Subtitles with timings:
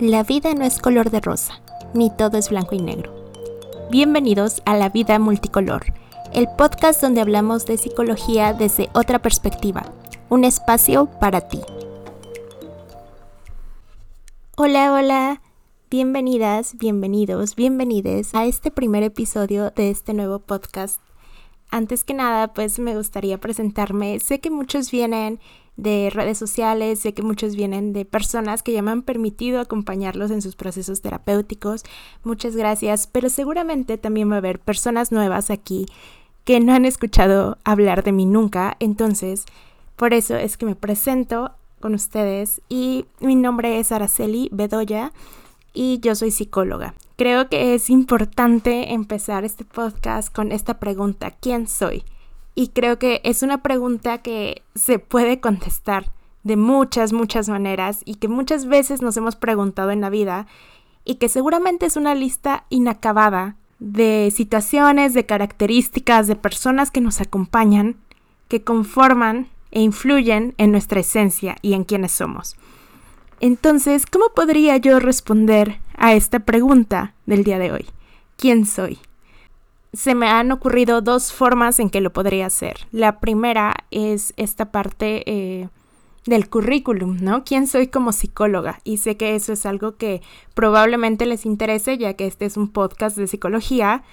[0.00, 1.60] La vida no es color de rosa,
[1.92, 3.12] ni todo es blanco y negro.
[3.90, 5.92] Bienvenidos a La Vida Multicolor,
[6.32, 9.92] el podcast donde hablamos de psicología desde otra perspectiva,
[10.30, 11.60] un espacio para ti.
[14.56, 15.42] Hola, hola,
[15.90, 20.98] bienvenidas, bienvenidos, bienvenides a este primer episodio de este nuevo podcast.
[21.70, 24.18] Antes que nada, pues me gustaría presentarme.
[24.18, 25.40] Sé que muchos vienen
[25.76, 30.30] de redes sociales, sé que muchos vienen de personas que ya me han permitido acompañarlos
[30.30, 31.84] en sus procesos terapéuticos.
[32.22, 35.86] Muchas gracias, pero seguramente también va a haber personas nuevas aquí
[36.44, 39.44] que no han escuchado hablar de mí nunca, entonces
[39.96, 45.12] por eso es que me presento con ustedes y mi nombre es Araceli Bedoya
[45.72, 46.94] y yo soy psicóloga.
[47.16, 52.04] Creo que es importante empezar este podcast con esta pregunta, ¿quién soy?
[52.60, 58.16] Y creo que es una pregunta que se puede contestar de muchas, muchas maneras y
[58.16, 60.46] que muchas veces nos hemos preguntado en la vida
[61.06, 67.22] y que seguramente es una lista inacabada de situaciones, de características, de personas que nos
[67.22, 67.96] acompañan,
[68.48, 72.56] que conforman e influyen en nuestra esencia y en quienes somos.
[73.40, 77.86] Entonces, ¿cómo podría yo responder a esta pregunta del día de hoy?
[78.36, 78.98] ¿Quién soy?
[79.92, 82.76] Se me han ocurrido dos formas en que lo podría hacer.
[82.92, 85.68] La primera es esta parte eh,
[86.26, 87.44] del currículum, ¿no?
[87.44, 88.80] ¿Quién soy como psicóloga?
[88.84, 90.22] Y sé que eso es algo que
[90.54, 94.04] probablemente les interese, ya que este es un podcast de psicología.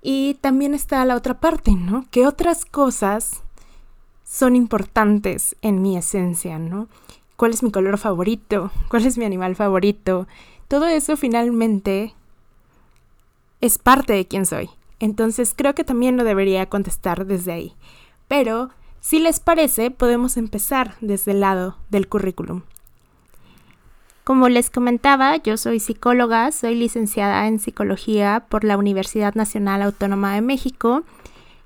[0.00, 2.06] Y también está la otra parte, ¿no?
[2.10, 3.42] ¿Qué otras cosas
[4.24, 6.88] son importantes en mi esencia, ¿no?
[7.36, 8.70] ¿Cuál es mi color favorito?
[8.88, 10.28] ¿Cuál es mi animal favorito?
[10.68, 12.14] Todo eso finalmente
[13.60, 14.70] es parte de quién soy.
[15.00, 17.72] Entonces creo que también lo debería contestar desde ahí.
[18.28, 22.62] Pero, si les parece, podemos empezar desde el lado del currículum.
[24.24, 30.34] Como les comentaba, yo soy psicóloga, soy licenciada en psicología por la Universidad Nacional Autónoma
[30.34, 31.04] de México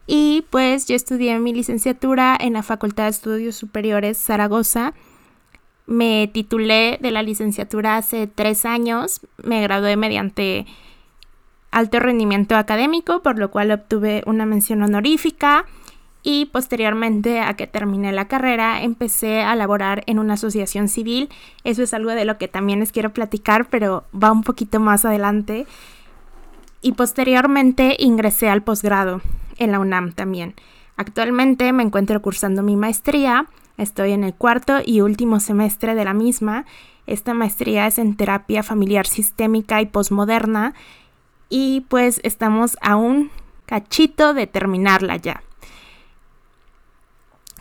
[0.06, 4.92] y pues yo estudié mi licenciatura en la Facultad de Estudios Superiores Zaragoza.
[5.86, 10.66] Me titulé de la licenciatura hace tres años, me gradué mediante
[11.70, 15.66] alto rendimiento académico, por lo cual obtuve una mención honorífica
[16.22, 21.31] y posteriormente a que terminé la carrera empecé a laborar en una asociación civil.
[21.64, 25.04] Eso es algo de lo que también les quiero platicar, pero va un poquito más
[25.04, 25.66] adelante.
[26.82, 29.22] Y posteriormente ingresé al posgrado
[29.58, 30.54] en la UNAM también.
[30.97, 33.47] Actualmente me encuentro cursando mi maestría,
[33.78, 36.66] estoy en el cuarto y último semestre de la misma.
[37.06, 40.75] Esta maestría es en terapia familiar sistémica y posmoderna
[41.50, 43.31] y pues estamos a un
[43.66, 45.43] cachito de terminarla ya.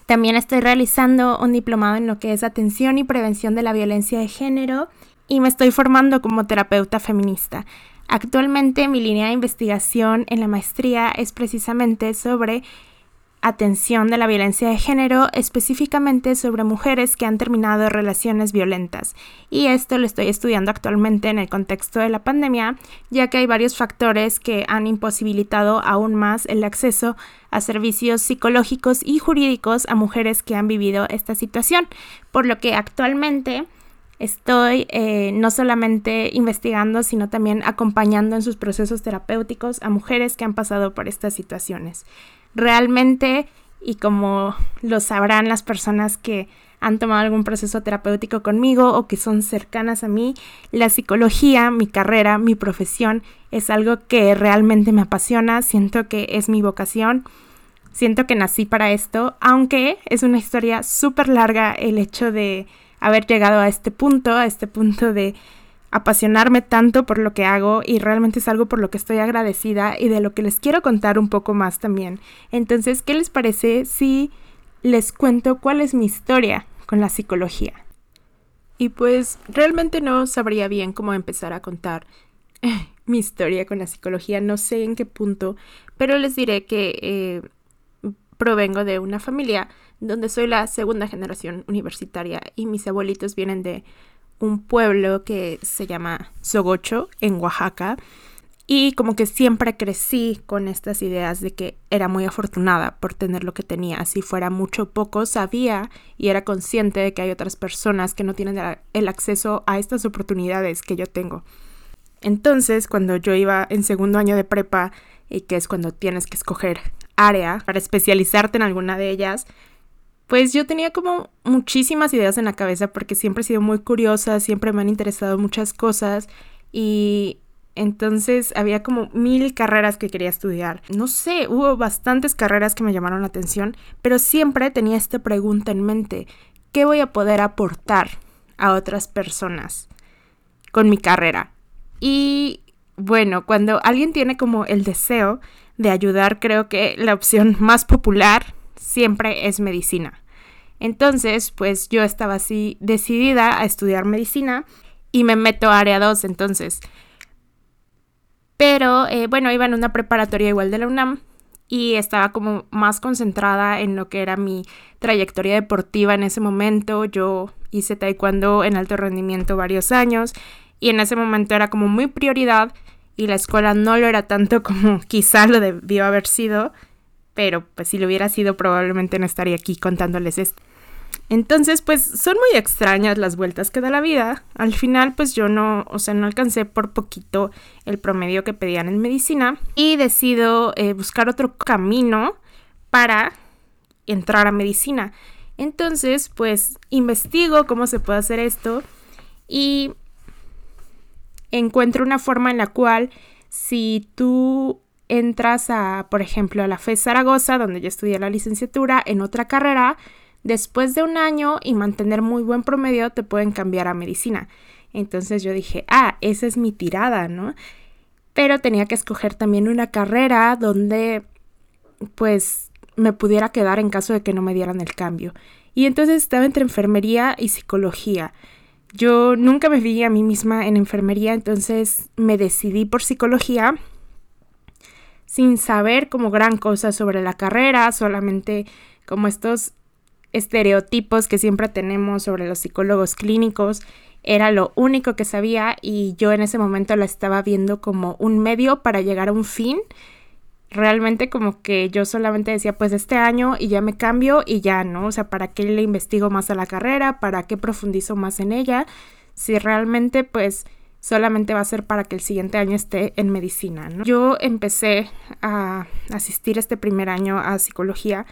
[0.06, 4.20] También estoy realizando un diplomado en lo que es atención y prevención de la violencia
[4.20, 4.88] de género
[5.28, 7.66] y me estoy formando como terapeuta feminista.
[8.08, 12.64] Actualmente mi línea de investigación en la maestría es precisamente sobre
[13.42, 19.16] atención de la violencia de género, específicamente sobre mujeres que han terminado relaciones violentas.
[19.50, 22.76] Y esto lo estoy estudiando actualmente en el contexto de la pandemia,
[23.10, 27.16] ya que hay varios factores que han imposibilitado aún más el acceso
[27.50, 31.88] a servicios psicológicos y jurídicos a mujeres que han vivido esta situación,
[32.32, 33.66] por lo que actualmente
[34.20, 40.44] estoy eh, no solamente investigando, sino también acompañando en sus procesos terapéuticos a mujeres que
[40.44, 42.06] han pasado por estas situaciones
[42.56, 43.48] realmente,
[43.82, 46.48] y como lo sabrán las personas que
[46.82, 50.34] han tomado algún proceso terapéutico conmigo o que son cercanas a mí,
[50.72, 56.48] la psicología, mi carrera, mi profesión es algo que realmente me apasiona, siento que es
[56.48, 57.26] mi vocación,
[57.92, 62.66] siento que nací para esto, aunque es una historia súper larga el hecho de
[63.00, 65.36] haber llegado a este punto, a este punto de
[65.92, 70.00] apasionarme tanto por lo que hago y realmente es algo por lo que estoy agradecida
[70.00, 72.20] y de lo que les quiero contar un poco más también.
[72.52, 74.32] Entonces, ¿qué les parece si
[74.82, 77.74] les cuento cuál es mi historia con la psicología?
[78.78, 82.06] Y pues realmente no sabría bien cómo empezar a contar
[83.06, 85.56] mi historia con la psicología, no sé en qué punto,
[85.98, 87.42] pero les diré que eh,
[88.38, 89.68] provengo de una familia
[90.00, 93.84] donde soy la segunda generación universitaria y mis abuelitos vienen de
[94.40, 97.98] un pueblo que se llama Sogocho, en Oaxaca.
[98.72, 103.44] Y como que siempre crecí con estas ideas de que era muy afortunada por tener
[103.44, 104.06] lo que tenía.
[104.06, 108.36] Si fuera mucho poco, sabía y era consciente de que hay otras personas que no
[108.36, 111.44] tienen el acceso a estas oportunidades que yo tengo.
[112.22, 114.92] Entonces, cuando yo iba en segundo año de prepa,
[115.30, 116.80] y que es cuando tienes que escoger
[117.16, 119.46] área para especializarte en alguna de ellas,
[120.30, 124.40] pues yo tenía como muchísimas ideas en la cabeza porque siempre he sido muy curiosa,
[124.40, 126.30] siempre me han interesado muchas cosas
[126.72, 127.40] y
[127.74, 130.84] entonces había como mil carreras que quería estudiar.
[130.96, 135.72] No sé, hubo bastantes carreras que me llamaron la atención, pero siempre tenía esta pregunta
[135.72, 136.28] en mente,
[136.72, 138.20] ¿qué voy a poder aportar
[138.58, 139.90] a otras personas
[140.72, 141.54] con mi carrera?
[142.00, 142.62] Y
[142.98, 145.40] bueno, cuando alguien tiene como el deseo
[145.78, 150.24] de ayudar, creo que la opción más popular siempre es medicina.
[150.80, 154.66] Entonces, pues yo estaba así decidida a estudiar medicina
[155.12, 156.80] y me meto a área 2 entonces.
[158.58, 161.20] Pero eh, bueno, iba en una preparatoria igual de la UNAM
[161.68, 164.64] y estaba como más concentrada en lo que era mi
[165.00, 167.06] trayectoria deportiva en ese momento.
[167.06, 170.34] Yo hice taekwondo en alto rendimiento varios años
[170.80, 172.74] y en ese momento era como muy prioridad
[173.16, 176.74] y la escuela no lo era tanto como quizá lo debió haber sido,
[177.34, 180.62] pero pues si lo hubiera sido probablemente no estaría aquí contándoles esto.
[181.30, 184.44] Entonces, pues son muy extrañas las vueltas que da la vida.
[184.56, 187.52] Al final, pues yo no, o sea, no alcancé por poquito
[187.86, 192.36] el promedio que pedían en medicina y decido eh, buscar otro camino
[192.90, 193.34] para
[194.08, 195.14] entrar a medicina.
[195.58, 198.82] Entonces, pues investigo cómo se puede hacer esto
[199.48, 199.92] y
[201.52, 203.12] encuentro una forma en la cual
[203.50, 209.04] si tú entras a, por ejemplo, a la FES Zaragoza, donde yo estudié la licenciatura,
[209.06, 209.98] en otra carrera,
[210.44, 214.48] después de un año y mantener muy buen promedio te pueden cambiar a medicina.
[214.94, 217.56] Entonces yo dije, ah, esa es mi tirada, ¿no?
[218.34, 221.24] Pero tenía que escoger también una carrera donde
[222.16, 225.34] pues me pudiera quedar en caso de que no me dieran el cambio.
[225.74, 228.34] Y entonces estaba entre enfermería y psicología.
[228.94, 233.76] Yo nunca me vi a mí misma en enfermería, entonces me decidí por psicología
[235.30, 238.66] sin saber como gran cosa sobre la carrera, solamente
[239.06, 239.74] como estos
[240.34, 243.84] estereotipos que siempre tenemos sobre los psicólogos clínicos.
[244.24, 248.40] Era lo único que sabía y yo en ese momento la estaba viendo como un
[248.40, 249.78] medio para llegar a un fin.
[250.72, 254.84] Realmente como que yo solamente decía pues este año y ya me cambio y ya,
[254.84, 255.06] ¿no?
[255.06, 257.20] O sea, ¿para qué le investigo más a la carrera?
[257.20, 258.88] ¿Para qué profundizo más en ella?
[259.36, 260.66] Si realmente pues
[261.00, 264.04] solamente va a ser para que el siguiente año esté en medicina, ¿no?
[264.04, 265.10] Yo empecé
[265.42, 268.26] a asistir este primer año a psicología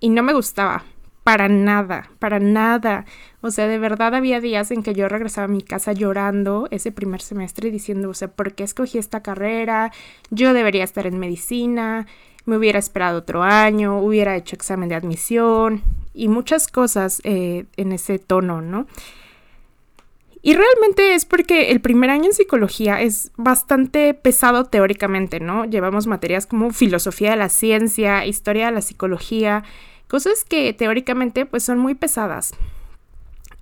[0.00, 0.84] y no me gustaba
[1.22, 3.04] para nada, para nada.
[3.40, 6.92] O sea, de verdad había días en que yo regresaba a mi casa llorando ese
[6.92, 9.92] primer semestre diciendo, o sea, ¿por qué escogí esta carrera?
[10.30, 12.06] Yo debería estar en medicina,
[12.46, 15.82] me hubiera esperado otro año, hubiera hecho examen de admisión
[16.14, 18.86] y muchas cosas eh, en ese tono, ¿no?
[20.42, 25.66] Y realmente es porque el primer año en psicología es bastante pesado teóricamente, ¿no?
[25.66, 29.64] Llevamos materias como filosofía de la ciencia, historia de la psicología,
[30.10, 32.50] Cosas que teóricamente pues son muy pesadas.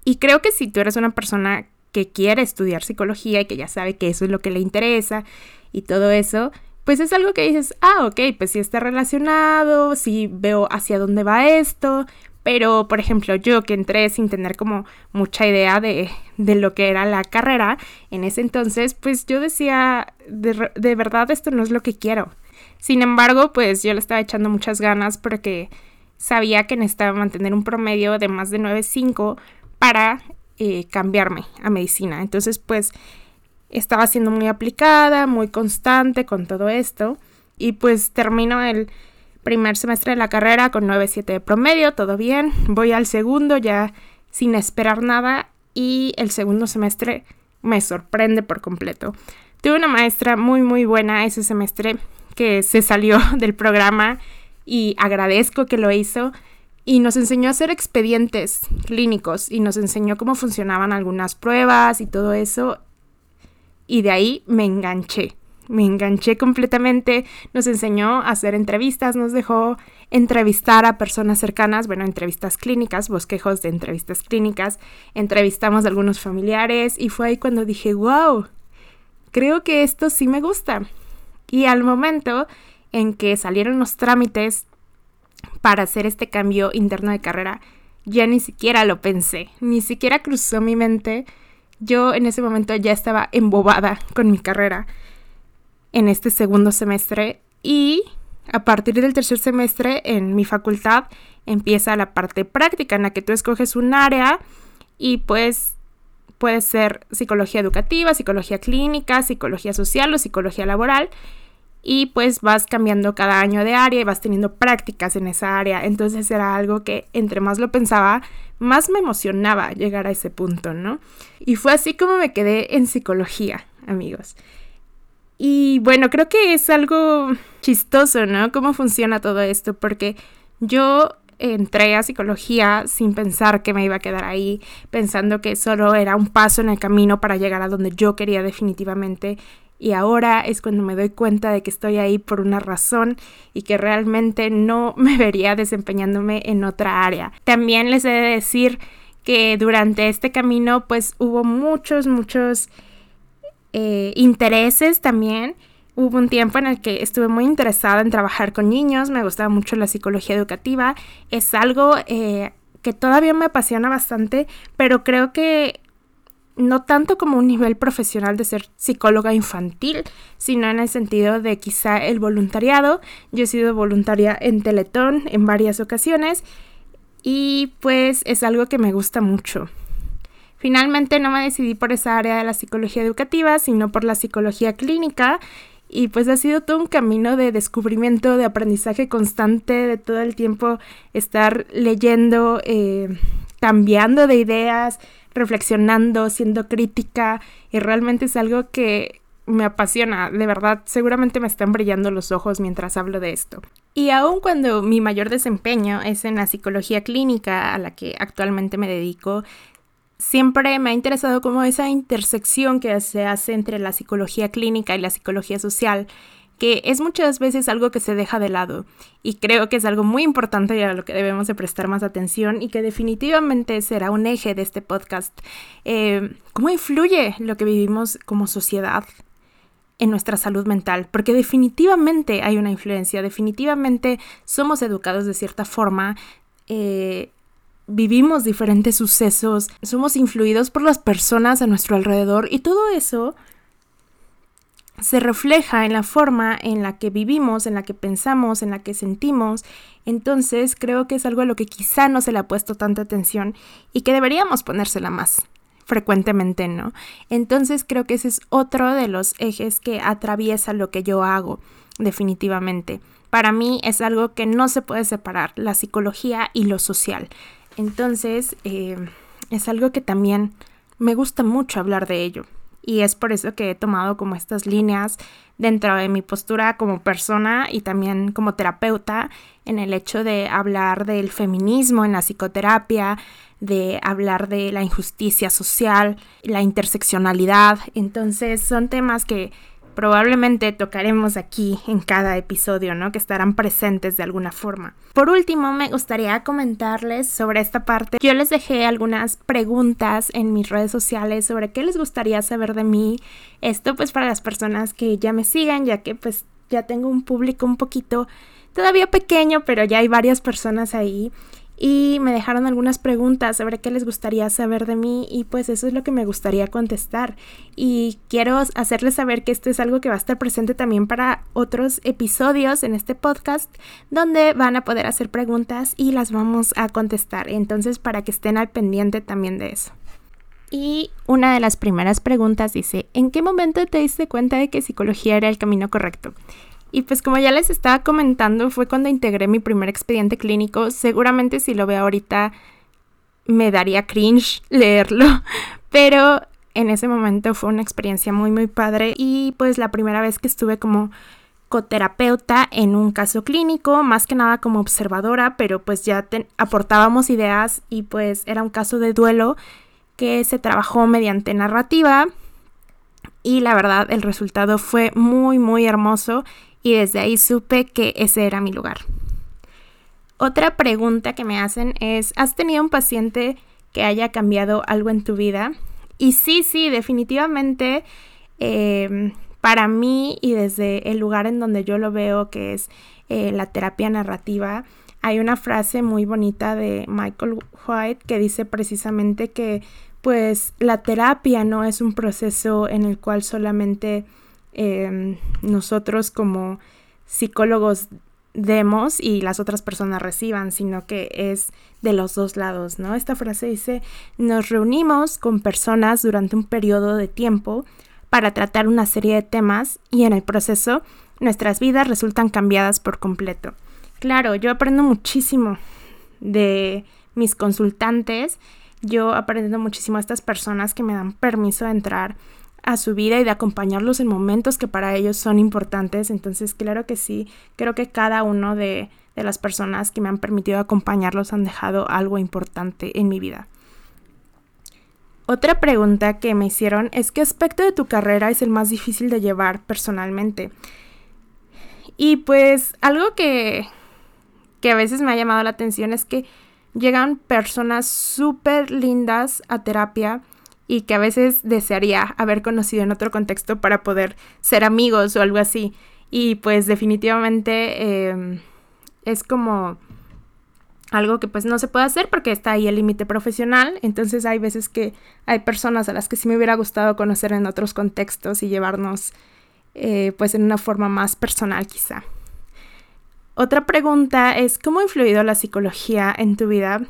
[0.06, 3.68] Y creo que si tú eres una persona que quiere estudiar psicología y que ya
[3.68, 5.24] sabe que eso es lo que le interesa
[5.72, 6.50] y todo eso,
[6.84, 11.22] pues es algo que dices, ah, ok, pues sí está relacionado, sí veo hacia dónde
[11.22, 12.06] va esto,
[12.42, 16.88] pero por ejemplo yo que entré sin tener como mucha idea de, de lo que
[16.88, 17.78] era la carrera
[18.10, 22.30] en ese entonces, pues yo decía, de, de verdad esto no es lo que quiero.
[22.78, 25.68] Sin embargo, pues yo le estaba echando muchas ganas porque
[26.16, 29.38] sabía que necesitaba mantener un promedio de más de 9.5
[29.78, 30.22] para
[30.58, 32.20] eh, cambiarme a medicina.
[32.20, 32.92] Entonces, pues
[33.70, 37.16] estaba siendo muy aplicada, muy constante con todo esto.
[37.56, 38.90] Y pues termino el
[39.48, 42.52] primer semestre de la carrera con 9.7 de promedio, todo bien.
[42.66, 43.94] Voy al segundo ya
[44.30, 47.24] sin esperar nada y el segundo semestre
[47.62, 49.14] me sorprende por completo.
[49.62, 51.96] Tuve una maestra muy muy buena ese semestre
[52.34, 54.18] que se salió del programa
[54.66, 56.32] y agradezco que lo hizo
[56.84, 62.06] y nos enseñó a hacer expedientes clínicos y nos enseñó cómo funcionaban algunas pruebas y
[62.06, 62.80] todo eso
[63.86, 65.37] y de ahí me enganché.
[65.68, 69.76] Me enganché completamente, nos enseñó a hacer entrevistas, nos dejó
[70.10, 74.78] entrevistar a personas cercanas, bueno, entrevistas clínicas, bosquejos de entrevistas clínicas,
[75.14, 78.46] entrevistamos a algunos familiares y fue ahí cuando dije, wow,
[79.30, 80.82] creo que esto sí me gusta.
[81.50, 82.46] Y al momento
[82.92, 84.66] en que salieron los trámites
[85.60, 87.60] para hacer este cambio interno de carrera,
[88.06, 91.26] ya ni siquiera lo pensé, ni siquiera cruzó mi mente.
[91.80, 94.86] Yo en ese momento ya estaba embobada con mi carrera
[95.92, 98.02] en este segundo semestre y
[98.50, 101.04] a partir del tercer semestre en mi facultad
[101.46, 104.40] empieza la parte práctica en la que tú escoges un área
[104.98, 105.74] y pues
[106.38, 111.10] puede ser psicología educativa, psicología clínica, psicología social o psicología laboral
[111.82, 115.84] y pues vas cambiando cada año de área y vas teniendo prácticas en esa área.
[115.84, 118.22] Entonces era algo que entre más lo pensaba,
[118.58, 121.00] más me emocionaba llegar a ese punto, ¿no?
[121.40, 124.36] Y fue así como me quedé en psicología, amigos.
[125.38, 127.30] Y bueno, creo que es algo
[127.60, 128.50] chistoso, ¿no?
[128.50, 130.16] Cómo funciona todo esto, porque
[130.58, 135.94] yo entré a psicología sin pensar que me iba a quedar ahí, pensando que solo
[135.94, 139.38] era un paso en el camino para llegar a donde yo quería definitivamente.
[139.78, 143.16] Y ahora es cuando me doy cuenta de que estoy ahí por una razón
[143.54, 147.32] y que realmente no me vería desempeñándome en otra área.
[147.44, 148.80] También les he de decir
[149.22, 152.70] que durante este camino pues hubo muchos, muchos
[153.72, 155.56] eh, intereses también.
[155.94, 159.48] Hubo un tiempo en el que estuve muy interesada en trabajar con niños, me gustaba
[159.48, 160.94] mucho la psicología educativa,
[161.30, 164.46] es algo eh, que todavía me apasiona bastante,
[164.76, 165.80] pero creo que
[166.58, 170.04] no tanto como un nivel profesional de ser psicóloga infantil,
[170.36, 173.00] sino en el sentido de quizá el voluntariado.
[173.32, 176.44] Yo he sido voluntaria en Teletón en varias ocasiones
[177.22, 179.68] y pues es algo que me gusta mucho.
[180.58, 184.74] Finalmente no me decidí por esa área de la psicología educativa, sino por la psicología
[184.74, 185.38] clínica.
[185.88, 190.34] Y pues ha sido todo un camino de descubrimiento, de aprendizaje constante, de todo el
[190.34, 190.78] tiempo
[191.14, 193.08] estar leyendo, eh,
[193.60, 194.98] cambiando de ideas,
[195.32, 197.40] reflexionando, siendo crítica.
[197.70, 202.60] Y realmente es algo que me apasiona, de verdad, seguramente me están brillando los ojos
[202.60, 203.62] mientras hablo de esto.
[203.94, 208.76] Y aun cuando mi mayor desempeño es en la psicología clínica a la que actualmente
[208.76, 209.44] me dedico,
[210.18, 215.00] siempre me ha interesado como esa intersección que se hace entre la psicología clínica y
[215.00, 216.06] la psicología social,
[216.58, 218.84] que es muchas veces algo que se deja de lado
[219.22, 222.02] y creo que es algo muy importante y a lo que debemos de prestar más
[222.02, 225.38] atención y que definitivamente será un eje de este podcast.
[225.84, 229.04] Eh, ¿Cómo influye lo que vivimos como sociedad
[230.00, 231.06] en nuestra salud mental?
[231.12, 236.16] Porque definitivamente hay una influencia, definitivamente somos educados de cierta forma.
[236.66, 237.30] Eh,
[237.88, 243.34] vivimos diferentes sucesos, somos influidos por las personas a nuestro alrededor y todo eso
[245.00, 248.80] se refleja en la forma en la que vivimos, en la que pensamos, en la
[248.80, 249.64] que sentimos.
[250.04, 253.02] Entonces creo que es algo a lo que quizá no se le ha puesto tanta
[253.02, 253.54] atención
[253.92, 255.42] y que deberíamos ponérsela más
[255.86, 256.92] frecuentemente, ¿no?
[257.30, 261.60] Entonces creo que ese es otro de los ejes que atraviesa lo que yo hago,
[261.98, 263.00] definitivamente.
[263.30, 267.28] Para mí es algo que no se puede separar, la psicología y lo social.
[267.78, 268.96] Entonces, eh,
[269.50, 270.52] es algo que también
[270.98, 272.44] me gusta mucho hablar de ello.
[272.82, 275.18] Y es por eso que he tomado como estas líneas
[275.58, 279.30] dentro de mi postura como persona y también como terapeuta
[279.64, 283.18] en el hecho de hablar del feminismo en la psicoterapia,
[283.60, 287.78] de hablar de la injusticia social, la interseccionalidad.
[287.94, 289.52] Entonces son temas que
[289.98, 293.10] probablemente tocaremos aquí en cada episodio, ¿no?
[293.10, 294.94] Que estarán presentes de alguna forma.
[295.12, 298.18] Por último, me gustaría comentarles sobre esta parte.
[298.20, 302.84] Yo les dejé algunas preguntas en mis redes sociales sobre qué les gustaría saber de
[302.84, 303.18] mí.
[303.60, 307.24] Esto pues para las personas que ya me sigan, ya que pues ya tengo un
[307.24, 308.28] público un poquito
[308.74, 311.32] todavía pequeño, pero ya hay varias personas ahí
[311.78, 315.86] y me dejaron algunas preguntas sobre qué les gustaría saber de mí y pues eso
[315.86, 317.36] es lo que me gustaría contestar
[317.76, 321.44] y quiero hacerles saber que esto es algo que va a estar presente también para
[321.52, 323.72] otros episodios en este podcast
[324.10, 328.56] donde van a poder hacer preguntas y las vamos a contestar entonces para que estén
[328.58, 329.92] al pendiente también de eso.
[330.70, 334.82] Y una de las primeras preguntas dice, ¿en qué momento te diste cuenta de que
[334.82, 336.34] psicología era el camino correcto?
[336.90, 340.90] Y pues como ya les estaba comentando, fue cuando integré mi primer expediente clínico.
[340.90, 342.52] Seguramente si lo veo ahorita
[343.46, 345.26] me daría cringe leerlo,
[345.90, 346.42] pero
[346.74, 349.14] en ese momento fue una experiencia muy muy padre.
[349.16, 351.10] Y pues la primera vez que estuve como
[351.68, 356.26] coterapeuta en un caso clínico, más que nada como observadora, pero pues ya
[356.56, 359.56] aportábamos ideas y pues era un caso de duelo
[360.16, 362.26] que se trabajó mediante narrativa.
[363.42, 366.44] Y la verdad el resultado fue muy muy hermoso
[366.82, 368.98] y desde ahí supe que ese era mi lugar.
[370.38, 373.56] Otra pregunta que me hacen es, ¿has tenido un paciente
[373.92, 375.72] que haya cambiado algo en tu vida?
[376.16, 378.04] Y sí, sí, definitivamente
[378.58, 382.88] em, para mí y desde el lugar en donde yo lo veo, que es
[383.28, 384.84] eh, la terapia narrativa,
[385.20, 389.82] hay una frase muy bonita de Michael White que dice precisamente que
[390.22, 394.24] pues la terapia no es un proceso en el cual solamente
[394.72, 396.78] Em, nosotros como
[397.26, 398.08] psicólogos
[398.54, 401.72] demos y las otras personas reciban, sino que es
[402.02, 403.14] de los dos lados, ¿no?
[403.14, 404.02] Esta frase dice,
[404.36, 407.84] nos reunimos con personas durante un periodo de tiempo
[408.30, 411.02] para tratar una serie de temas y en el proceso
[411.40, 413.74] nuestras vidas resultan cambiadas por completo.
[414.18, 415.78] Claro, yo aprendo muchísimo
[416.40, 418.58] de mis consultantes,
[419.00, 422.36] yo aprendo muchísimo a estas personas que me dan permiso de entrar
[422.82, 426.30] a su vida y de acompañarlos en momentos que para ellos son importantes.
[426.30, 430.38] Entonces, claro que sí, creo que cada uno de, de las personas que me han
[430.38, 433.68] permitido acompañarlos han dejado algo importante en mi vida.
[435.46, 439.30] Otra pregunta que me hicieron es qué aspecto de tu carrera es el más difícil
[439.30, 440.70] de llevar personalmente.
[442.18, 443.88] Y pues algo que,
[444.82, 446.44] que a veces me ha llamado la atención es que
[446.92, 450.42] llegan personas súper lindas a terapia
[450.88, 455.42] y que a veces desearía haber conocido en otro contexto para poder ser amigos o
[455.42, 455.92] algo así.
[456.30, 458.60] Y pues definitivamente em,
[459.24, 459.98] es como
[461.10, 464.58] algo que pues no se puede hacer porque está ahí el límite profesional, entonces hay
[464.58, 465.14] veces que
[465.46, 469.32] hay personas a las que sí me hubiera gustado conocer en otros contextos y llevarnos
[469.94, 472.24] eh, pues en una forma más personal quizá.
[473.54, 477.02] Otra pregunta es, ¿cómo ha influido la psicología en tu vida?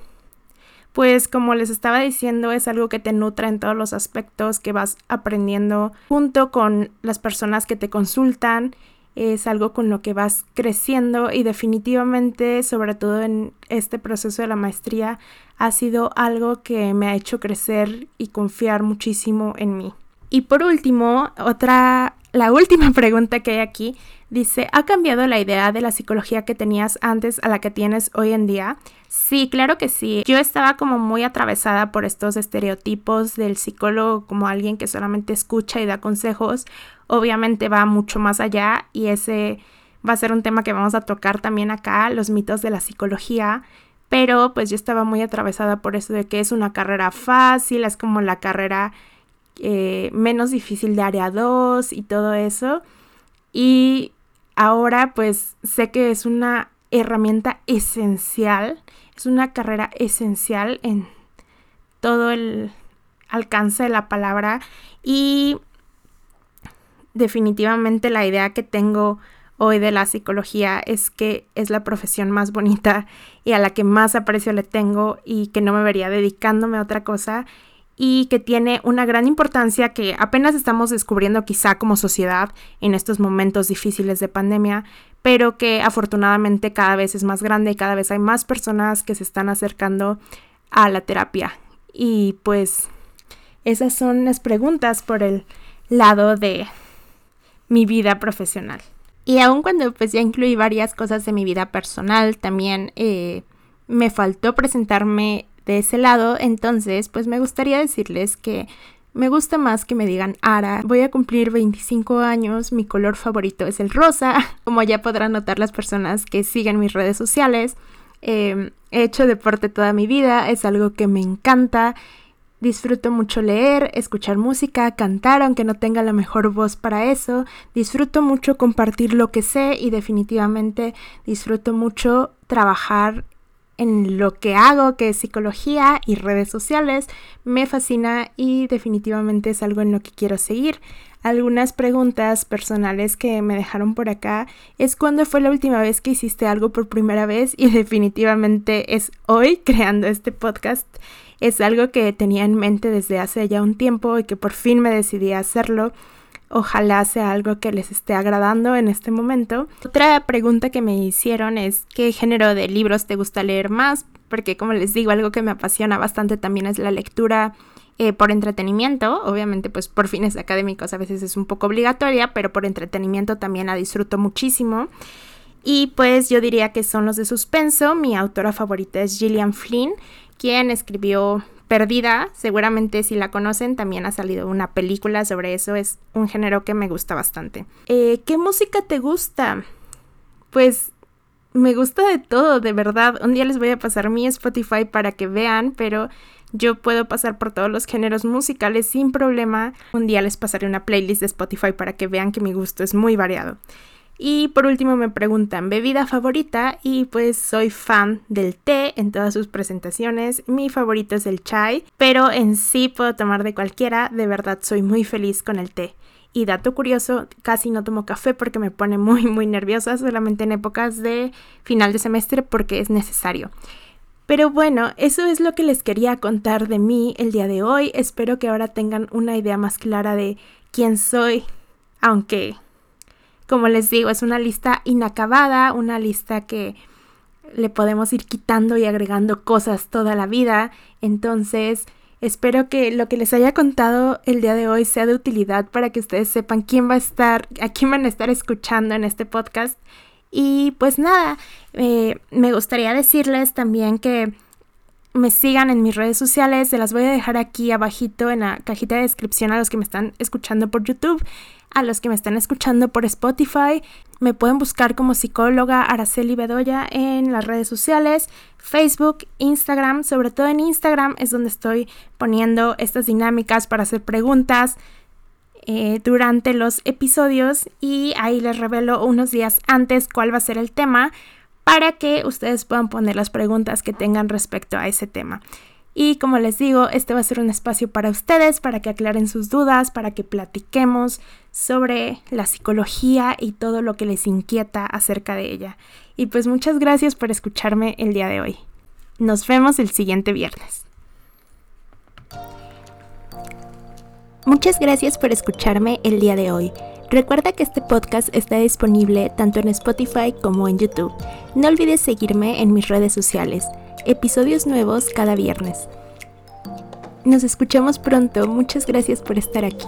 [0.92, 4.72] Pues como les estaba diciendo, es algo que te nutra en todos los aspectos que
[4.72, 8.74] vas aprendiendo junto con las personas que te consultan
[9.18, 14.48] es algo con lo que vas creciendo y definitivamente, sobre todo en este proceso de
[14.48, 15.18] la maestría,
[15.56, 19.92] ha sido algo que me ha hecho crecer y confiar muchísimo en mí.
[20.30, 23.96] Y por último, otra, la última pregunta que hay aquí
[24.30, 28.10] dice, ¿ha cambiado la idea de la psicología que tenías antes a la que tienes
[28.14, 28.76] hoy en día?
[29.08, 30.22] Sí, claro que sí.
[30.26, 35.80] Yo estaba como muy atravesada por estos estereotipos del psicólogo como alguien que solamente escucha
[35.80, 36.66] y da consejos
[37.08, 39.58] obviamente va mucho más allá y ese
[40.08, 42.80] va a ser un tema que vamos a tocar también acá, los mitos de la
[42.80, 43.62] psicología.
[44.08, 47.96] Pero pues yo estaba muy atravesada por eso de que es una carrera fácil, es
[47.96, 48.92] como la carrera
[49.58, 52.82] eh, menos difícil de área 2 y todo eso.
[53.52, 54.12] Y
[54.56, 58.82] ahora pues sé que es una herramienta esencial,
[59.16, 61.06] es una carrera esencial en
[62.00, 62.70] todo el
[63.28, 64.60] alcance de la palabra
[65.02, 65.58] y
[67.14, 69.18] definitivamente la idea que tengo
[69.58, 73.06] hoy de la psicología es que es la profesión más bonita
[73.44, 76.82] y a la que más aprecio le tengo y que no me vería dedicándome a
[76.82, 77.44] otra cosa
[78.00, 83.18] y que tiene una gran importancia que apenas estamos descubriendo quizá como sociedad en estos
[83.18, 84.84] momentos difíciles de pandemia,
[85.20, 89.16] pero que afortunadamente cada vez es más grande y cada vez hay más personas que
[89.16, 90.20] se están acercando
[90.70, 91.58] a la terapia.
[91.92, 92.88] Y pues
[93.64, 95.44] esas son las preguntas por el
[95.88, 96.68] lado de
[97.68, 98.80] mi vida profesional.
[99.24, 103.42] Y aun cuando pues ya incluí varias cosas de mi vida personal, también eh,
[103.88, 108.66] me faltó presentarme de ese lado, entonces pues me gustaría decirles que
[109.12, 110.80] me gusta más que me digan Ara.
[110.84, 115.58] Voy a cumplir 25 años, mi color favorito es el rosa, como ya podrán notar
[115.58, 117.76] las personas que siguen mis redes sociales.
[118.22, 121.94] Eh, he hecho deporte toda mi vida, es algo que me encanta
[122.60, 127.44] Disfruto mucho leer, escuchar música, cantar, aunque no tenga la mejor voz para eso.
[127.72, 130.92] Disfruto mucho compartir lo que sé y definitivamente
[131.24, 133.24] disfruto mucho trabajar
[133.78, 137.06] en lo que hago, que es psicología y redes sociales.
[137.44, 140.80] Me fascina y definitivamente es algo en lo que quiero seguir.
[141.22, 146.10] Algunas preguntas personales que me dejaron por acá es cuándo fue la última vez que
[146.10, 150.86] hiciste algo por primera vez y definitivamente es hoy creando este podcast
[151.40, 154.80] es algo que tenía en mente desde hace ya un tiempo y que por fin
[154.80, 155.92] me decidí a hacerlo.
[156.50, 159.68] Ojalá sea algo que les esté agradando en este momento.
[159.84, 164.56] Otra pregunta que me hicieron es qué género de libros te gusta leer más, porque
[164.56, 167.54] como les digo, algo que me apasiona bastante también es la lectura
[167.98, 169.22] eh, por entretenimiento.
[169.24, 173.66] Obviamente, pues por fines académicos a veces es un poco obligatoria, pero por entretenimiento también
[173.66, 174.88] la disfruto muchísimo.
[175.64, 177.94] Y pues yo diría que son los de suspenso.
[177.94, 179.92] Mi autora favorita es Gillian Flynn
[180.38, 185.98] quien escribió Perdida, seguramente si la conocen, también ha salido una película sobre eso, es
[186.14, 187.66] un género que me gusta bastante.
[187.86, 189.64] Eh, ¿Qué música te gusta?
[190.50, 190.92] Pues
[191.52, 193.22] me gusta de todo, de verdad.
[193.22, 196.08] Un día les voy a pasar mi Spotify para que vean, pero
[196.52, 199.74] yo puedo pasar por todos los géneros musicales sin problema.
[199.92, 202.94] Un día les pasaré una playlist de Spotify para que vean que mi gusto es
[202.94, 203.58] muy variado.
[204.20, 209.32] Y por último me preguntan bebida favorita y pues soy fan del té en todas
[209.32, 210.42] sus presentaciones.
[210.48, 214.10] Mi favorito es el chai, pero en sí puedo tomar de cualquiera.
[214.12, 215.94] De verdad soy muy feliz con el té.
[216.32, 220.52] Y dato curioso, casi no tomo café porque me pone muy muy nerviosa, solamente en
[220.52, 223.50] épocas de final de semestre porque es necesario.
[224.26, 227.90] Pero bueno, eso es lo que les quería contar de mí el día de hoy.
[227.94, 230.36] Espero que ahora tengan una idea más clara de
[230.70, 231.44] quién soy,
[232.02, 232.56] aunque,
[233.48, 236.76] como les digo, es una lista inacabada, una lista que
[237.54, 240.70] le podemos ir quitando y agregando cosas toda la vida.
[241.00, 241.86] Entonces,
[242.20, 245.90] espero que lo que les haya contado el día de hoy sea de utilidad para
[245.90, 249.24] que ustedes sepan quién va a estar, a quién van a estar escuchando en este
[249.24, 249.78] podcast.
[250.30, 251.38] Y pues nada,
[251.72, 254.34] eh, me gustaría decirles también que
[255.14, 258.58] me sigan en mis redes sociales, se las voy a dejar aquí abajito en la
[258.58, 261.24] cajita de descripción a los que me están escuchando por YouTube
[261.74, 263.82] a los que me están escuchando por Spotify.
[264.20, 270.04] Me pueden buscar como psicóloga Araceli Bedoya en las redes sociales, Facebook, Instagram.
[270.04, 274.76] Sobre todo en Instagram es donde estoy poniendo estas dinámicas para hacer preguntas
[275.66, 280.56] eh, durante los episodios y ahí les revelo unos días antes cuál va a ser
[280.56, 281.12] el tema
[281.62, 285.42] para que ustedes puedan poner las preguntas que tengan respecto a ese tema.
[286.00, 289.26] Y como les digo, este va a ser un espacio para ustedes, para que aclaren
[289.26, 295.34] sus dudas, para que platiquemos sobre la psicología y todo lo que les inquieta acerca
[295.34, 295.76] de ella.
[296.14, 298.58] Y pues muchas gracias por escucharme el día de hoy.
[299.18, 300.84] Nos vemos el siguiente viernes.
[304.46, 306.70] Muchas gracias por escucharme el día de hoy.
[307.10, 311.12] Recuerda que este podcast está disponible tanto en Spotify como en YouTube.
[311.56, 313.64] No olvides seguirme en mis redes sociales
[314.06, 315.88] episodios nuevos cada viernes.
[317.24, 319.86] Nos escuchamos pronto, muchas gracias por estar aquí.